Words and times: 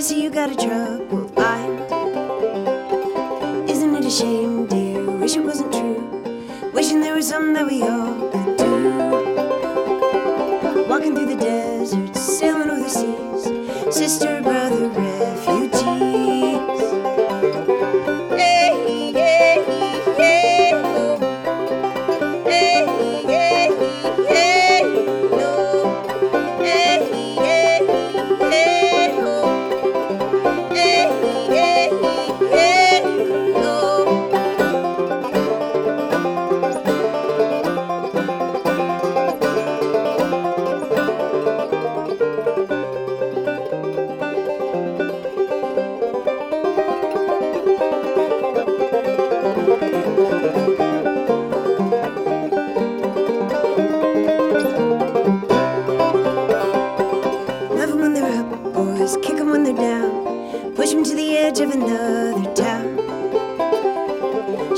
To 0.00 0.06
see 0.06 0.22
you 0.22 0.30
got 0.30 0.50
a 0.50 0.54
troubled 0.54 0.99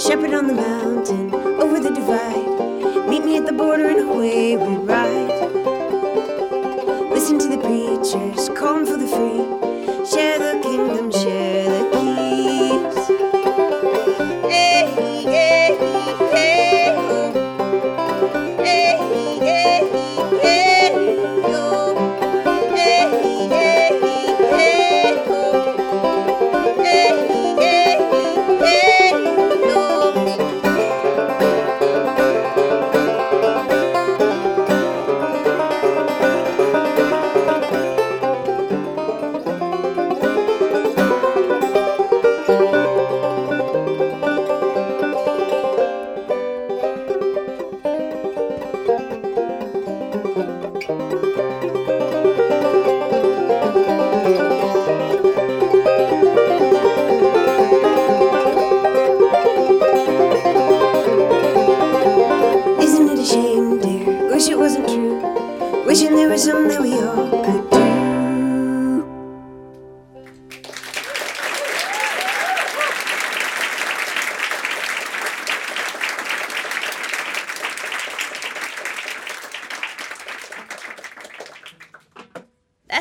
Shepherd 0.03 0.35
on 0.35 0.49
the 0.49 0.55
mountain, 0.55 1.33
over 1.63 1.79
the 1.79 1.91
divide. 1.91 3.09
Meet 3.09 3.25
me 3.25 3.37
at 3.37 3.47
the 3.47 3.53
border 3.53 3.89
and 3.89 4.11
away 4.11 4.57
we 4.57 4.75
ride. 4.79 5.29
Listen 7.13 7.39
to 7.39 7.47
the 7.47 7.59
preachers, 7.59 8.49
calling 8.59 8.85
for 8.85 8.97
the 8.97 9.07
free. 9.07 9.52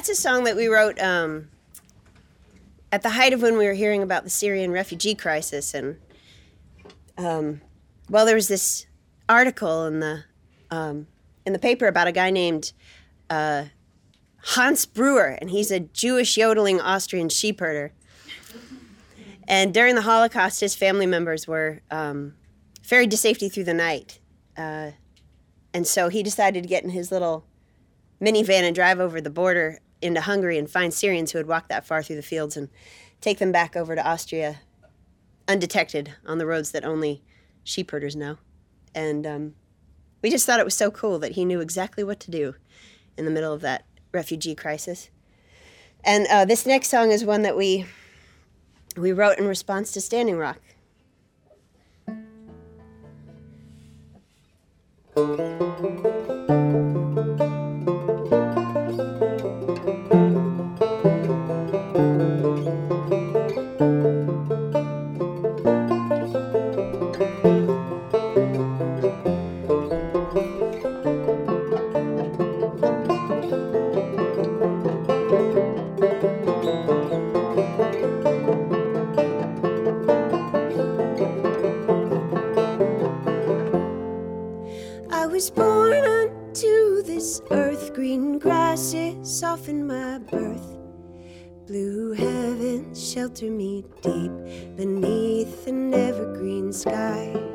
That's 0.02 0.18
a 0.18 0.20
song 0.20 0.46
that 0.46 0.56
we 0.56 0.66
wrote 0.66 1.00
um, 1.00 1.50
at 2.92 3.04
the 3.04 3.12
height 3.12 3.34
of 3.34 3.44
when 3.44 3.56
we 3.56 3.68
were 3.68 3.76
hearing 3.76 4.02
about 4.02 4.24
the 4.24 4.32
Syrian 4.32 4.72
refugee 4.72 5.14
crisis, 5.14 5.76
and 5.76 5.98
um, 7.20 7.62
well, 8.10 8.26
there 8.26 8.34
was 8.34 8.48
this 8.48 8.88
article 9.30 9.86
in 9.86 10.00
the 10.00 10.24
um, 10.72 11.06
in 11.46 11.54
the 11.54 11.60
paper 11.60 11.86
about 11.86 12.08
a 12.08 12.12
guy 12.12 12.32
named 12.32 12.74
uh, 13.30 13.66
Hans 14.38 14.88
Breuer, 14.88 15.38
and 15.40 15.52
he's 15.52 15.70
a 15.70 15.82
Jewish 15.82 16.36
yodeling 16.36 16.82
Austrian 16.82 17.30
sheepherder. 17.30 17.92
And 19.48 19.72
during 19.72 19.94
the 19.94 20.02
Holocaust, 20.02 20.62
his 20.62 20.74
family 20.74 21.06
members 21.06 21.48
were 21.48 21.82
um, 21.92 22.34
ferried 22.82 23.12
to 23.12 23.18
safety 23.18 23.50
through 23.50 23.66
the 23.66 23.76
night, 23.76 24.20
uh, 24.58 24.94
and 25.76 25.86
so 25.86 26.10
he 26.10 26.24
decided 26.24 26.64
to 26.64 26.68
get 26.68 26.84
in 26.84 26.90
his 26.90 27.12
little 27.12 27.46
minivan 28.20 28.64
and 28.64 28.74
drive 28.74 29.00
over 29.00 29.22
the 29.22 29.30
border 29.30 29.80
into 30.02 30.22
Hungary 30.22 30.58
and 30.58 30.70
find 30.70 30.94
Syrians 30.94 31.32
who 31.32 31.38
had 31.38 31.48
walked 31.48 31.70
that 31.70 31.86
far 31.86 32.02
through 32.04 32.16
the 32.16 32.22
fields 32.22 32.58
and 32.58 32.70
take 33.20 33.40
them 33.40 33.52
back 33.52 33.76
over 33.76 33.96
to 33.96 34.08
Austria 34.08 34.62
undetected 35.48 36.14
on 36.26 36.38
the 36.38 36.46
roads 36.46 36.72
that 36.72 36.86
only 36.86 37.22
sheepherders 37.64 38.16
know. 38.16 38.38
And 38.96 39.26
um, 39.26 39.56
we 40.22 40.30
just 40.30 40.46
thought 40.46 40.60
it 40.60 40.66
was 40.66 40.76
so 40.76 40.92
cool 40.92 41.20
that 41.20 41.34
he 41.34 41.46
knew 41.46 41.62
exactly 41.62 42.04
what 42.04 42.20
to 42.22 42.32
do 42.32 42.56
in 43.18 43.26
the 43.26 43.32
middle 43.32 43.54
of 43.54 43.62
that 43.62 43.86
refugee 44.12 44.56
crisis. 44.56 45.10
And 46.04 46.28
uh, 46.28 46.46
this 46.46 46.66
next 46.66 46.90
song 46.90 47.12
is 47.12 47.24
one 47.24 47.44
that 47.44 47.56
we 47.56 47.86
we 48.98 49.14
wrote 49.14 49.38
in 49.38 49.48
response 49.48 49.92
to 49.94 50.02
Standing 50.02 50.38
Rock. 50.38 50.60
Soften 89.42 89.88
my 89.88 90.20
birth. 90.20 90.78
Blue 91.66 92.12
heavens 92.12 93.12
shelter 93.12 93.50
me 93.50 93.84
deep 94.04 94.32
beneath 94.78 95.66
an 95.66 95.92
evergreen 95.96 96.72
sky. 96.72 97.51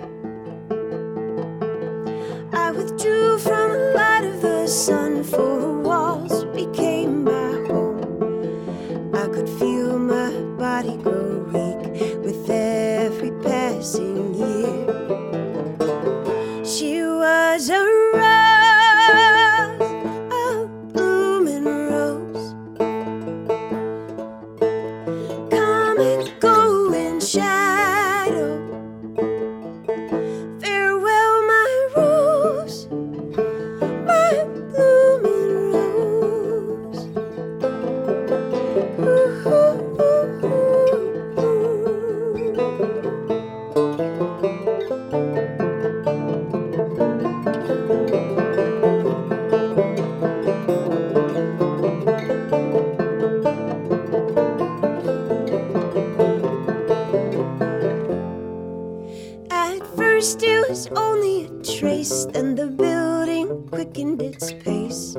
Was 60.26 60.88
only 60.96 61.44
a 61.44 61.49
trace, 61.62 62.26
then 62.32 62.56
the 62.56 62.67
building 62.67 63.69
quickened 63.69 64.20
its 64.20 64.52
pace. 64.55 65.17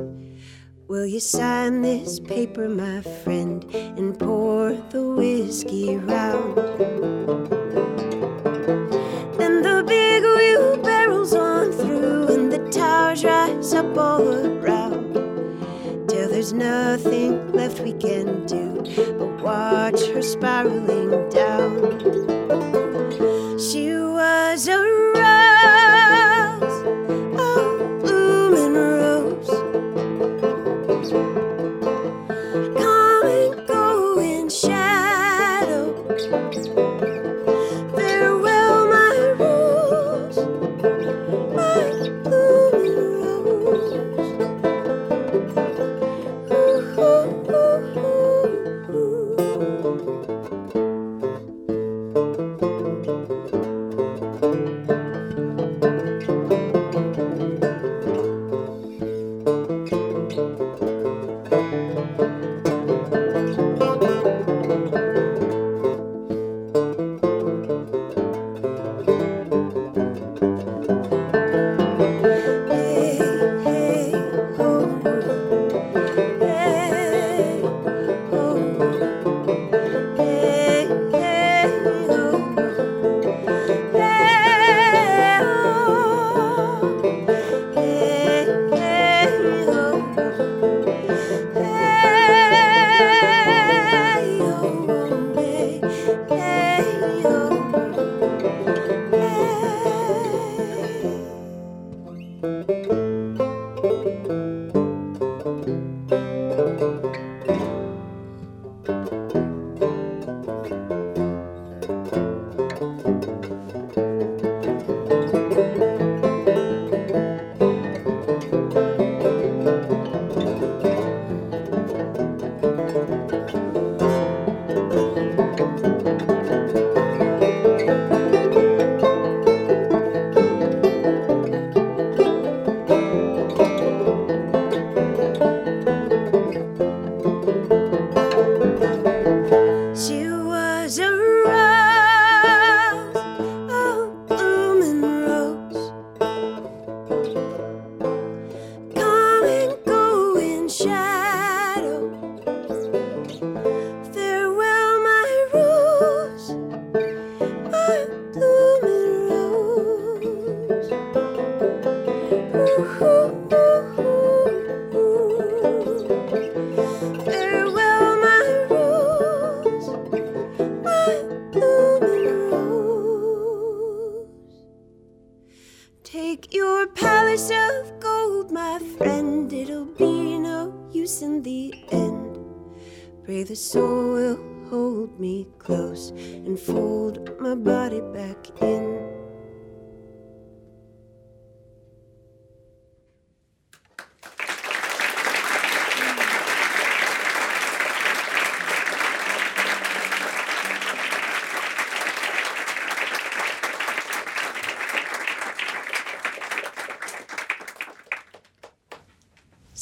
Will 0.89 1.05
you 1.05 1.21
sign 1.21 1.81
this 1.81 2.19
paper, 2.19 2.67
my 2.67 2.99
friend, 3.23 3.63
and 3.73 4.19
pour 4.19 4.73
the 4.73 5.01
whiskey 5.15 5.95
round? 5.95 6.57
Then 9.37 9.61
the 9.61 9.81
big 9.87 10.23
wheel 10.23 10.75
barrels 10.83 11.33
on 11.33 11.71
through, 11.71 12.27
and 12.27 12.51
the 12.51 12.69
towers 12.69 13.23
rise 13.23 13.73
up 13.73 13.97
all 13.97 14.27
around. 14.27 15.13
Till 16.09 16.27
there's 16.27 16.51
nothing 16.51 17.53
left 17.53 17.79
we 17.79 17.93
can 17.93 18.45
do 18.45 18.83
but 19.17 19.41
watch 19.41 20.05
her 20.07 20.21
spiraling 20.21 21.29
down. 21.29 22.27
She 23.57 23.91
was 23.91 24.67
a 24.67 25.16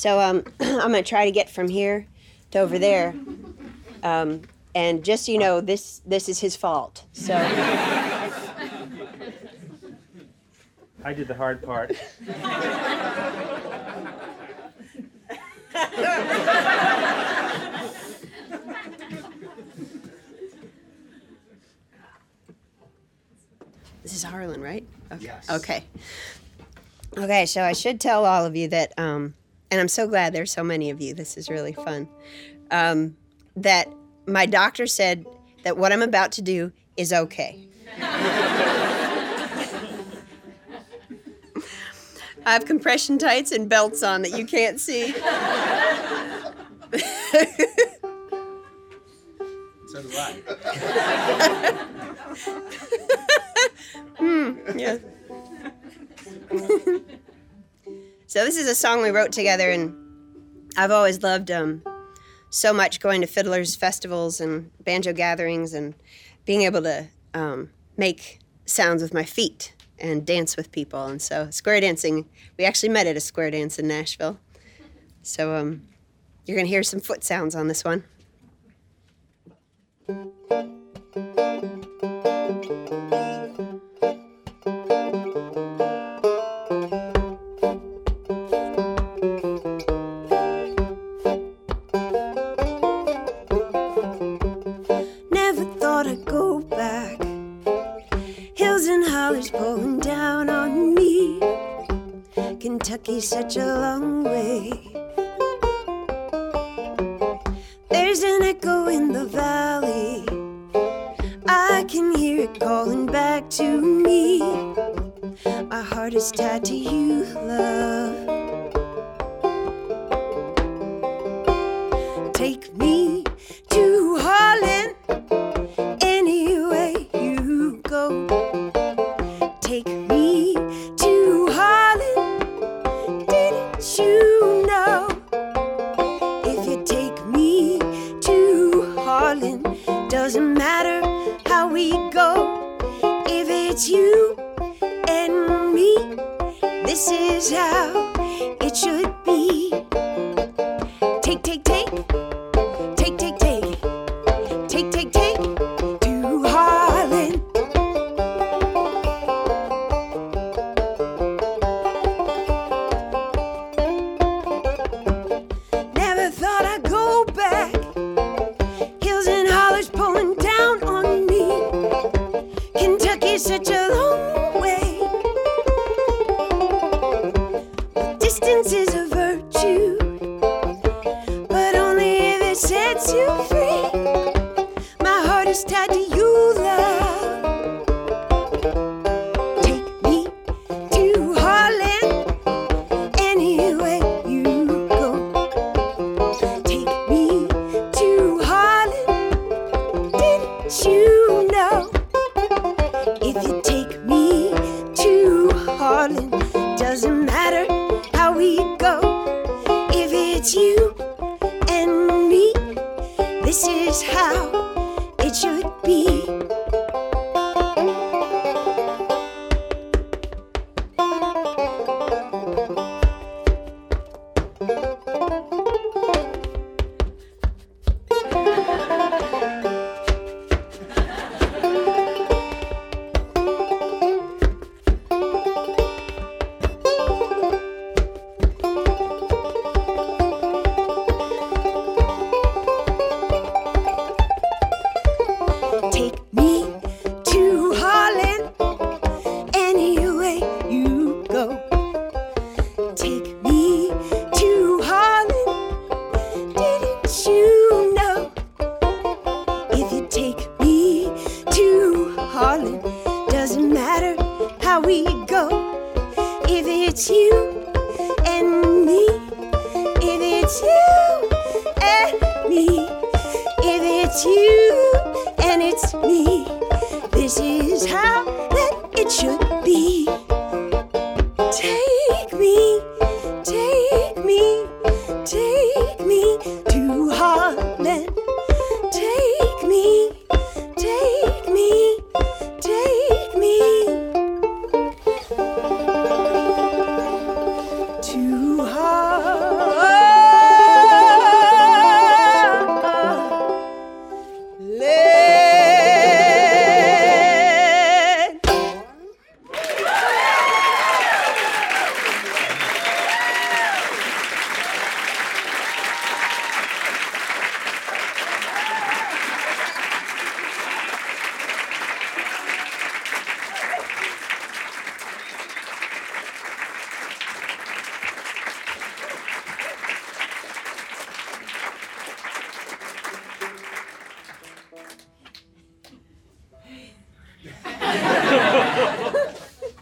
So 0.05 0.19
um, 0.19 0.43
I'm 0.59 0.91
gonna 0.91 1.01
try 1.01 1.25
to 1.25 1.31
get 1.31 1.49
from 1.49 1.67
here 1.67 2.05
to 2.51 2.59
over 2.59 2.77
there. 2.77 3.15
Um, 4.03 4.43
and 4.75 5.03
just 5.03 5.25
so 5.25 5.31
you 5.31 5.39
know, 5.39 5.61
this 5.61 6.03
this 6.05 6.29
is 6.29 6.39
his 6.39 6.55
fault. 6.55 7.05
So 7.11 7.33
I 11.03 11.11
did 11.11 11.27
the 11.27 11.33
hard 11.33 11.63
part. 11.63 11.89
this 24.03 24.13
is 24.13 24.21
Harlan, 24.21 24.61
right? 24.61 24.85
Okay. 25.11 25.25
Yes. 25.25 25.49
Okay. 25.49 25.83
Okay, 27.17 27.47
so 27.47 27.63
I 27.63 27.73
should 27.73 27.99
tell 27.99 28.23
all 28.25 28.45
of 28.45 28.55
you 28.55 28.67
that, 28.67 28.93
um, 28.99 29.33
and 29.75 29.81
I'm 29.81 29.89
so 29.89 30.07
glad 30.07 30.31
there's 30.31 30.53
so 30.53 30.63
many 30.63 30.89
of 30.89 31.01
you. 31.01 31.13
This 31.13 31.35
is 31.35 31.49
really 31.49 31.73
fun. 31.73 32.07
Um, 32.71 33.17
that 33.57 33.89
my 34.25 34.45
doctor 34.45 34.87
said 34.87 35.25
that 35.63 35.75
what 35.75 35.91
I'm 35.91 36.01
about 36.01 36.31
to 36.33 36.41
do 36.41 36.71
is 36.95 37.11
okay. 37.11 37.67
I 42.45 42.53
have 42.53 42.63
compression 42.63 43.17
tights 43.17 43.51
and 43.51 43.67
belts 43.67 44.01
on 44.01 44.21
that 44.21 44.31
you 44.31 44.45
can't 44.45 44.79
see. 44.79 45.11
So 45.11 45.21
do 50.01 50.09
I. 50.17 51.85
Yeah. 54.75 54.97
So 58.35 58.43
this 58.43 58.57
is 58.57 58.67
a 58.67 58.75
song 58.75 59.01
we 59.01 59.11
wrote 59.11 59.31
together, 59.31 59.71
and 59.71 59.95
I've 60.75 60.91
always 60.91 61.23
loved 61.23 61.49
um, 61.49 61.81
so 62.49 62.73
much 62.73 62.99
going 62.99 63.21
to 63.21 63.27
fiddlers 63.27 63.77
festivals 63.77 64.41
and 64.41 64.71
banjo 64.83 65.13
gatherings 65.13 65.73
and 65.73 65.95
being 66.43 66.63
able 66.63 66.81
to 66.81 67.07
um, 67.33 67.69
make 67.95 68.39
sounds 68.65 69.01
with 69.01 69.13
my 69.13 69.23
feet 69.23 69.73
and 69.99 70.25
dance 70.25 70.57
with 70.57 70.73
people. 70.73 71.05
And 71.05 71.21
so 71.21 71.49
square 71.49 71.79
dancing, 71.79 72.27
we 72.57 72.65
actually 72.65 72.89
met 72.89 73.07
at 73.07 73.15
a 73.15 73.21
square 73.21 73.51
dance 73.51 73.79
in 73.79 73.87
Nashville. 73.87 74.37
So 75.21 75.55
um, 75.55 75.87
you're 76.45 76.57
gonna 76.57 76.67
hear 76.67 76.83
some 76.83 76.99
foot 76.99 77.23
sounds 77.23 77.55
on 77.55 77.69
this 77.69 77.85
one. 77.85 78.03
Hollers 99.25 99.49
pulling 99.49 99.99
down 100.01 100.51
on 100.51 100.93
me. 100.93 101.39
Kentucky's 102.59 103.27
such 103.27 103.57
a 103.57 103.65
long 103.65 104.23
way. 104.23 104.71
There's 107.89 108.21
an 108.21 108.43
echo 108.43 108.87
in 108.87 109.13
the 109.13 109.25
valley. 109.25 110.23
I 111.47 111.85
can 111.87 112.15
hear 112.15 112.41
it 112.43 112.59
calling 112.59 113.07
back 113.07 113.49
to 113.61 113.81
me. 113.81 114.41
My 115.71 115.81
heart 115.81 116.13
is 116.13 116.29
tied 116.29 116.63
to 116.65 116.75
you, 116.75 117.23
love. 117.33 118.24
Harlan, 139.17 139.63
doesn't 140.09 140.53
matter 140.55 140.99
how 141.47 141.69
we 141.71 141.91
go. 142.11 142.77
If 143.25 143.47
it's 143.49 143.87
you 143.87 144.35
and 145.07 145.73
me, 145.73 145.95
this 146.85 147.09
is 147.09 147.49
how 147.49 148.11
it 148.59 148.75
should 148.75 149.04
Distance 178.65 178.89
is 178.89 178.95
a 178.95 179.07
virtue, 179.09 179.97
but 181.47 181.75
only 181.75 182.17
if 182.17 182.41
it 182.41 182.57
sets 182.57 183.13
you 183.13 183.29
free. 183.43 183.64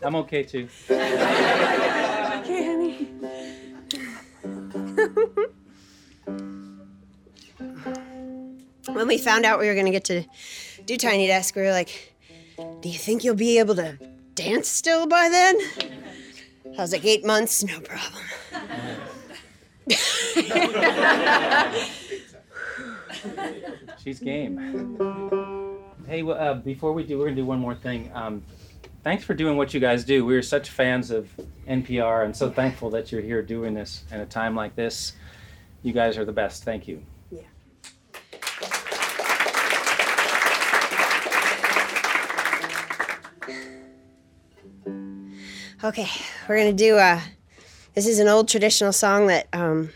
I'm 0.03 0.15
okay 0.15 0.43
too. 0.43 0.67
Okay, 0.89 2.41
honey. 2.65 3.07
when 8.93 9.07
we 9.07 9.17
found 9.17 9.45
out 9.45 9.59
we 9.59 9.67
were 9.67 9.73
going 9.73 9.85
to 9.85 9.91
get 9.91 10.03
to 10.05 10.23
do 10.85 10.97
Tiny 10.97 11.27
Desk, 11.27 11.55
we 11.55 11.61
were 11.61 11.71
like, 11.71 12.13
Do 12.57 12.89
you 12.89 12.97
think 12.97 13.23
you'll 13.23 13.35
be 13.35 13.59
able 13.59 13.75
to 13.75 13.97
dance 14.35 14.67
still 14.67 15.07
by 15.07 15.29
then? 15.29 15.57
I 16.77 16.81
was 16.81 16.91
like, 16.91 17.05
Eight 17.05 17.25
months, 17.25 17.63
no 17.63 17.79
problem. 17.79 18.23
She's 24.03 24.19
game. 24.19 24.57
Hey, 26.07 26.23
well, 26.23 26.37
uh, 26.37 26.55
before 26.55 26.91
we 26.91 27.03
do, 27.03 27.17
we're 27.17 27.25
gonna 27.25 27.37
do 27.37 27.45
one 27.45 27.59
more 27.59 27.75
thing. 27.75 28.11
Um, 28.13 28.43
thanks 29.03 29.23
for 29.23 29.33
doing 29.33 29.57
what 29.57 29.73
you 29.73 29.79
guys 29.79 30.03
do. 30.03 30.25
We 30.25 30.35
are 30.35 30.41
such 30.41 30.69
fans 30.69 31.11
of 31.11 31.29
NPR 31.67 32.25
and 32.25 32.35
so 32.35 32.49
thankful 32.49 32.89
that 32.91 33.11
you're 33.11 33.21
here 33.21 33.41
doing 33.41 33.73
this 33.73 34.03
at 34.11 34.19
a 34.19 34.25
time 34.25 34.55
like 34.55 34.75
this. 34.75 35.13
You 35.81 35.93
guys 35.93 36.17
are 36.17 36.25
the 36.25 36.31
best. 36.31 36.63
Thank 36.63 36.87
you. 36.87 37.03
Yeah. 37.29 37.41
Okay, 45.83 46.07
we're 46.47 46.57
gonna 46.57 46.73
do 46.73 46.97
uh 46.97 47.19
this 47.93 48.07
is 48.07 48.17
an 48.17 48.27
old 48.27 48.47
traditional 48.47 48.91
song 48.91 49.27
that 49.27 49.47
um, 49.53 49.91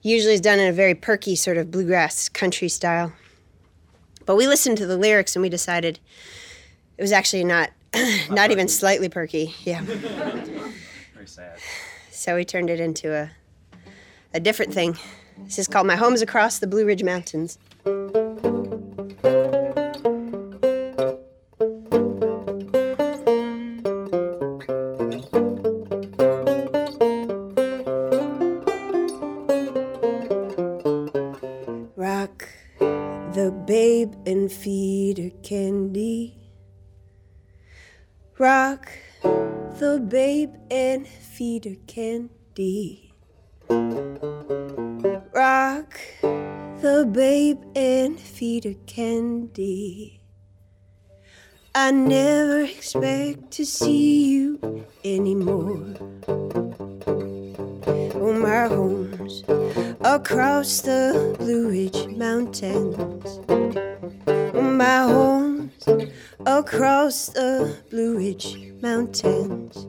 usually 0.00 0.32
is 0.32 0.40
done 0.40 0.58
in 0.58 0.68
a 0.68 0.72
very 0.72 0.94
perky 0.94 1.36
sort 1.36 1.58
of 1.58 1.70
bluegrass 1.70 2.30
country 2.30 2.70
style. 2.70 3.12
But 4.24 4.36
we 4.36 4.46
listened 4.46 4.78
to 4.78 4.86
the 4.86 4.96
lyrics 4.96 5.36
and 5.36 5.42
we 5.42 5.50
decided 5.50 5.98
it 6.98 7.02
was 7.02 7.12
actually 7.12 7.44
not 7.44 7.70
not 8.30 8.50
even 8.50 8.68
slightly 8.68 9.08
perky. 9.08 9.54
Yeah. 9.64 9.80
Very 9.82 11.26
sad. 11.26 11.58
So 12.10 12.36
we 12.36 12.44
turned 12.44 12.70
it 12.70 12.80
into 12.80 13.14
a 13.14 13.30
a 14.34 14.40
different 14.40 14.72
thing. 14.74 14.96
This 15.38 15.58
is 15.58 15.68
called 15.68 15.86
My 15.86 15.96
Home's 15.96 16.22
Across 16.22 16.58
the 16.60 16.66
Blue 16.66 16.86
Ridge 16.86 17.02
Mountains. 17.02 17.58
Rock 31.96 32.48
the 33.36 33.52
babe 33.66 34.14
and 34.26 34.50
feed 34.50 35.18
her 35.18 35.30
candy. 35.42 36.05
Rock 38.46 38.92
the 39.80 39.98
babe 40.08 40.54
and 40.70 41.04
feed 41.08 41.64
her 41.64 41.74
candy. 41.88 43.12
Rock 45.34 45.98
the 46.80 47.08
babe 47.10 47.60
and 47.74 48.20
feed 48.20 48.62
her 48.62 48.76
candy. 48.86 50.20
I 51.74 51.90
never 51.90 52.60
expect 52.60 53.50
to 53.58 53.66
see 53.66 54.28
you 54.28 54.84
anymore. 55.04 55.96
Oh, 58.14 58.32
my 58.32 58.68
home's 58.68 59.42
across 60.04 60.82
the 60.82 61.34
Blue 61.36 61.68
Ridge 61.68 62.06
Mountains. 62.16 63.40
Oh, 64.28 64.62
my 64.62 64.98
home's 65.00 65.25
across 66.58 67.26
the 67.26 67.76
Blue 67.90 68.16
Ridge 68.16 68.72
Mountains. 68.80 69.86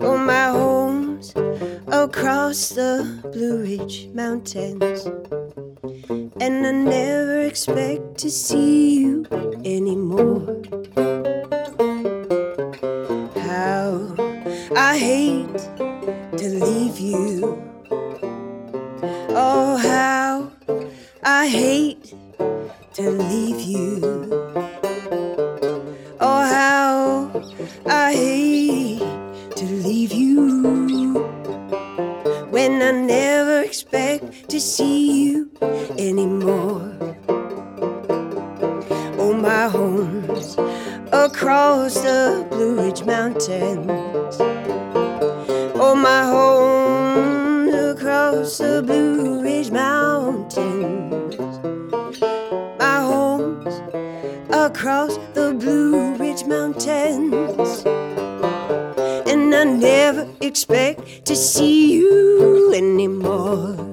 Oh, 0.00 0.16
my 0.16 0.48
home's 0.50 1.34
across 1.88 2.68
the 2.68 3.18
Blue 3.32 3.60
Ridge 3.60 4.08
Mountains. 4.14 5.06
And 6.40 6.64
I 6.64 6.70
never 6.70 7.40
expect 7.40 8.18
to 8.18 8.30
see 8.30 9.00
you 9.00 9.26
anymore. 9.64 10.62
Expect 33.80 34.50
to 34.50 34.60
see 34.60 35.30
you 35.30 35.50
anymore. 35.96 36.92
Oh, 39.18 39.32
my 39.32 39.68
home's 39.68 40.58
across 41.12 41.94
the 41.94 42.46
Blue 42.50 42.76
Ridge 42.76 43.04
Mountains. 43.04 44.36
Oh, 45.80 45.94
my 45.94 46.24
home's 46.24 47.74
across 47.74 48.58
the 48.58 48.82
Blue 48.84 49.42
Ridge 49.42 49.70
Mountains. 49.70 51.58
My 52.78 52.98
home's 53.00 53.80
across 54.50 55.16
the 55.32 55.54
Blue 55.58 56.16
Ridge 56.16 56.44
Mountains. 56.44 58.09
I 59.60 59.64
never 59.64 60.26
expect 60.40 61.26
to 61.26 61.36
see 61.36 61.92
you 61.92 62.72
anymore. 62.72 63.89